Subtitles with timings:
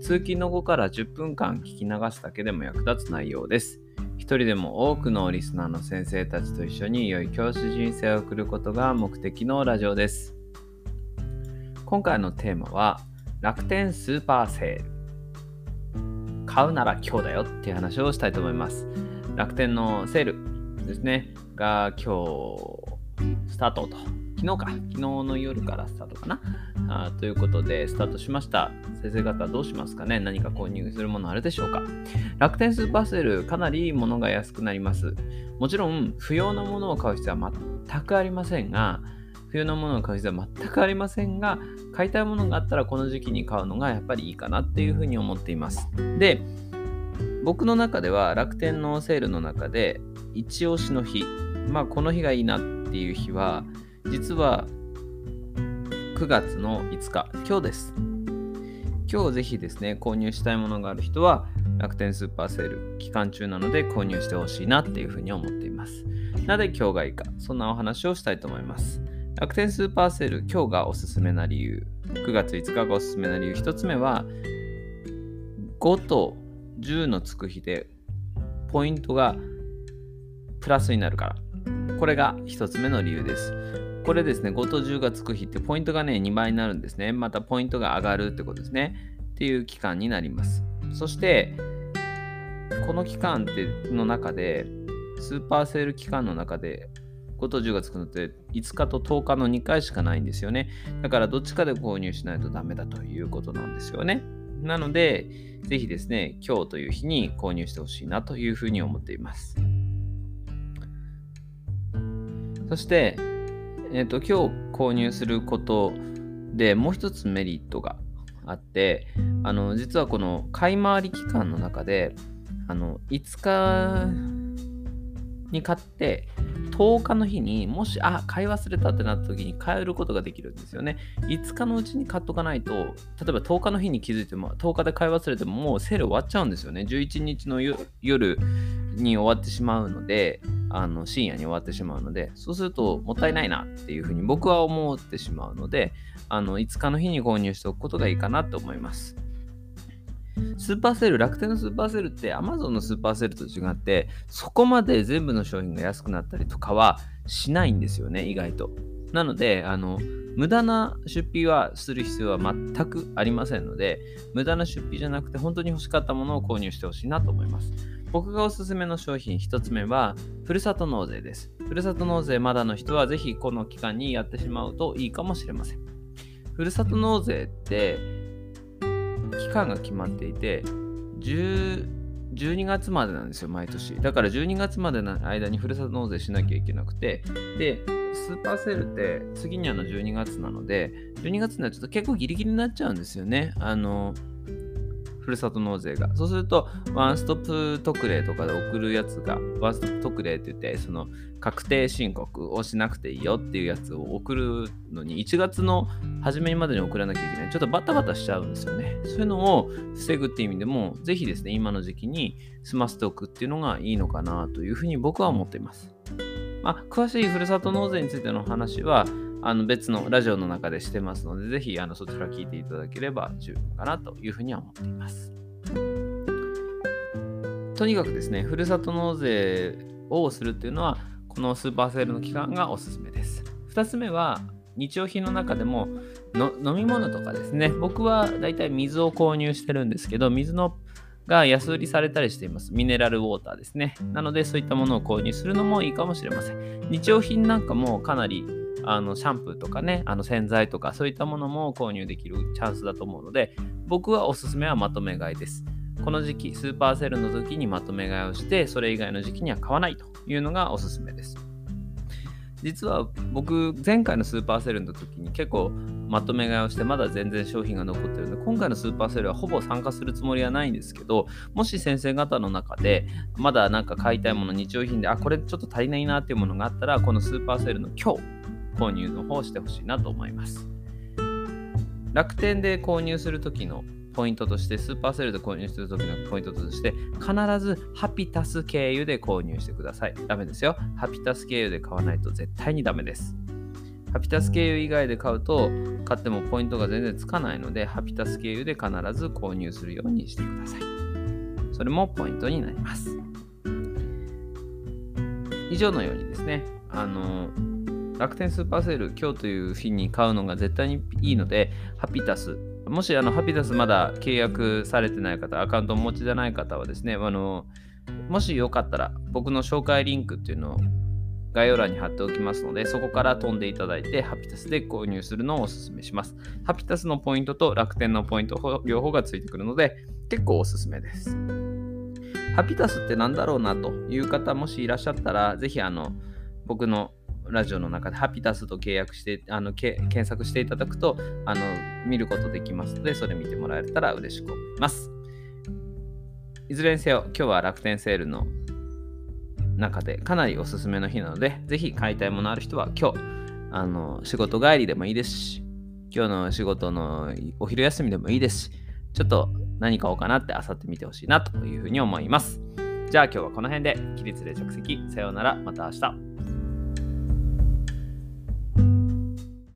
[0.00, 3.80] 通勤の後から10分間聞き流すだけでも役立つ内容です。
[4.18, 10.34] 一人でも多くのリスナーの先生たちと一緒に良い教師人生を送ることが目的のラジオです。
[11.84, 13.00] 今回のテーマは
[13.40, 14.96] 楽天スーパーセール。
[16.46, 18.86] 買うなら今日だよっていう話をしたいと思います。
[19.34, 22.24] 楽天のセールですね、が今
[23.46, 24.25] 日スタートと。
[24.46, 26.40] 昨日か、昨日の夜からスタートかな。
[26.88, 28.70] あということで、スタートしました。
[29.02, 31.82] 先生方どうしますかね何か購入するものあるでしょうか
[32.38, 35.16] 楽天スーパーセール、かなり物が安くなります。
[35.58, 37.52] もちろん、不要なものを買う必要は
[37.88, 39.00] 全くありませんが、
[39.48, 41.58] 不要なものを買う必要は全くありませんが、
[41.92, 45.88] 買いたいものがあったらこの時期に買うのがやっぱりいいかなっていうふうに思っています。
[46.20, 46.40] で、
[47.42, 50.00] 僕の中では楽天のセールの中で、
[50.34, 51.24] 一押しの日、
[51.68, 53.64] まあこの日がいいなっていう日は、
[54.10, 54.66] 実は
[56.16, 57.92] 9月の5日、今日です。
[59.10, 61.46] 今日ぜひですね、購入したいものがある人は、
[61.78, 66.04] 楽天スーパーセール期間中なので購入してほしいなっていうふうに思っています。
[66.46, 69.02] なぜ今日がいいか、そんなお話をしたいと思います。
[69.40, 74.24] 楽天スーパーセール、今日がおすすめな理由、9月5日がおすすめな理由、1つ目は、
[75.80, 76.36] 5と
[76.80, 77.88] 10のつく日で、
[78.68, 79.36] ポイントが
[80.60, 81.36] プラスになるから。
[81.98, 83.85] これが1つ目の理由です。
[84.06, 87.10] これですね、5と10がつく日ってポイントがね、2倍になるんですね。
[87.10, 88.94] またポイントが上がるってことですね。
[89.32, 90.62] っていう期間になります。
[90.92, 91.56] そして、
[92.86, 94.64] この期間っての中で、
[95.18, 96.88] スーパーセール期間の中で、
[97.38, 100.68] 5と10がつくのって5日と10日の2回しかないんですよね。
[101.02, 104.22] だからどっちかで購入しないとダメだということなんですよね。
[104.62, 109.56] なので、ぜひですね、今日という日に購入してほしいなというふうに思っています。
[112.68, 113.16] そして、
[113.96, 114.32] えーと、今日
[114.74, 115.94] 購入すること
[116.52, 117.96] でもう一つメリットが
[118.44, 119.06] あって
[119.42, 122.14] あの実はこの買い回り期間の中で
[122.68, 124.04] あの5日
[125.50, 126.28] に買って
[126.76, 130.98] 10日の日にもしあ買い忘れたってなった時に買えることができるんですよね。
[131.22, 132.84] 5日のうちに買っとかないと例
[133.28, 136.82] えば10日の日に気づいても10日で買い忘れてももうセール終わっちゃうんですよね。
[136.82, 138.38] 11日の夜
[138.96, 145.92] に終わってしまうのであの深夜に終わってしまうのでそうするともったいないなっていうふうに僕は思ってしまうので
[146.28, 149.16] あの5日の日に購入しておくことがいいかなと思います。
[150.58, 158.70] スーパーセール楽天のスーパーセールって Amazon のスーパーセールと違ってそこまで全部の商品が安くなったりとかはしないんですよね意外と
[159.12, 159.98] なのであの
[160.36, 164.00] 無駄な出費はする必要は全くありませんので
[164.34, 167.72] 無駄な出費じゃなくて本当に欲しかったものを購入してほしいなと思います
[168.12, 170.14] 僕がおすすめの商品1つ目は、
[170.44, 171.50] ふるさと納税です。
[171.68, 175.80] ふるさと納税まだの人はぜひこの期間にやってしまうといいかもしれません。
[176.54, 177.98] ふるさと納税って
[179.30, 180.62] 期間が決まっていて、
[181.20, 183.96] 12月までなんですよ、毎年。
[184.00, 187.22] だから12月までの間にふるさと納税しなきゃいけなくて、
[187.58, 187.82] で、
[188.14, 190.92] スーパーセールって次にあの12月なので、
[191.22, 193.52] 12月にはちょっと結構ギリギリになっちゃうんですよね。
[193.58, 194.14] あの、
[195.26, 196.14] ふるさと納税が。
[196.14, 201.08] そうすると、ワンストップ特例とかで送るやつが、ワンストップ特例って言って、その
[201.40, 205.88] 確定申告をしなくていいよっていうやつを送るのに、1月の
[206.22, 207.50] 初めにまでに送らなきゃいけない。
[207.50, 209.00] ちょっとバタバタしちゃうんですよね。
[209.02, 215.95] そういうのを防ぐっていう意味でも、ぜひですね、今の時期に済ませておくっていうのがいいのかなというふうに僕は思っています。
[216.66, 219.04] まあ、詳しいふるさと納税についての話は、
[219.40, 225.32] あの別のラジオの中でしてますので、ぜひあのそちら聞いていただければ十分かなというふうには思っています。
[227.76, 229.78] とにかくですね、ふるさと納税
[230.10, 230.98] をするっていうのは、
[231.28, 233.44] このスーパーセールの期間がおすすめです。
[233.72, 234.40] 2つ目は、
[234.76, 235.86] 日用品の中でも
[236.34, 240.78] 飲み物とかですね、僕はだいたい水を購入してるんですけど、水の
[241.26, 242.72] が安売りされたりしています。
[242.72, 243.94] ミネラルウォーターですね。
[244.12, 246.88] なので、そういったものを購入するのもいいかもしれません。
[246.90, 248.44] 日用品なんかもかなり
[248.84, 253.56] あのシャンプーとかね、あの洗剤とかそういったものも購入できるチャンスだと思うので、
[253.86, 255.64] 僕はおすすめはまとめ買いです。
[256.04, 261.36] この時期、スーパーセールの時にまとめ買いをして、それ以外の時期には買わないというのがおすすめです。
[262.62, 265.70] 実は僕前回のスーパーセルの時に結構
[266.08, 273.06] まとめ買いをしてまだ全然商品が残ってるので今回のスーパーセールはほぼ参加するつもりはないんですけどもし先生方の中で
[273.36, 278.20] まだなんか買いたいもの日用品であこれちょっと足りないなっていうものがあったらこのスーパーセールの今日
[278.78, 280.68] 購入の方をしてほしいなと思います
[282.12, 283.84] 楽天で購入する時の
[284.16, 290.14] ポイントとして、スーパーセールで購入するときのポイントとして、必ずハピタス経由で購入してください。
[290.26, 290.74] ダメですよ。
[290.96, 293.36] ハピタス経由で買わないと絶対にダメです。
[294.12, 295.70] ハピタス経由以外で買うと、
[296.04, 300.80] 買ってもポイントが全然つかないので、ハピタス経由で必ず購入するようにしてください。
[301.72, 303.10] それもポイントになります。
[305.70, 307.50] 以上のようにですね、あの、
[308.18, 312.56] 楽天スーパーセール、今日という日に買うのが絶対にいいので、ハピタス
[312.88, 317.66] もしあのハピタスまだ契約されてない方、アカウントお持ちじゃない方はですね、あの
[318.28, 320.78] もしよかったら僕の紹介リンクっていうのを
[321.56, 326.36] 概要欄に貼っておきますので、そこから飛んでいただいて、ハピタスで購入するのをお勧めします。
[326.64, 329.96] ハピタスのポイントと楽天のポイント両方がついてくるので、
[330.28, 331.34] 結構おすすめです。
[332.54, 336.12] ハピタスって何だろうなという方、もしいらっしゃったら、ぜひあの
[336.66, 337.12] 僕の
[337.48, 341.16] ラジオの中でハピタスと契約して、あの検索していただくと、
[341.46, 341.62] あの
[342.06, 345.10] 見ることできますので、それ見てもらえたら嬉しく思います。
[346.68, 348.46] いずれにせよ、今日は楽天セールの
[349.76, 353.18] 中でかなりおすすめの日なので、ぜひ買いたいものある人は今日、
[353.70, 355.62] あの仕事帰りでもいいですし、
[356.10, 358.70] 今日の仕事のお昼休みでもいいですし、
[359.12, 362.60] ちょっと何買おうかなってあさって見てほしいなというふうに思います。
[363.10, 364.98] じゃあ今日はこの辺で起立で着席。
[365.08, 365.54] さようなら。
[365.54, 366.55] また明日。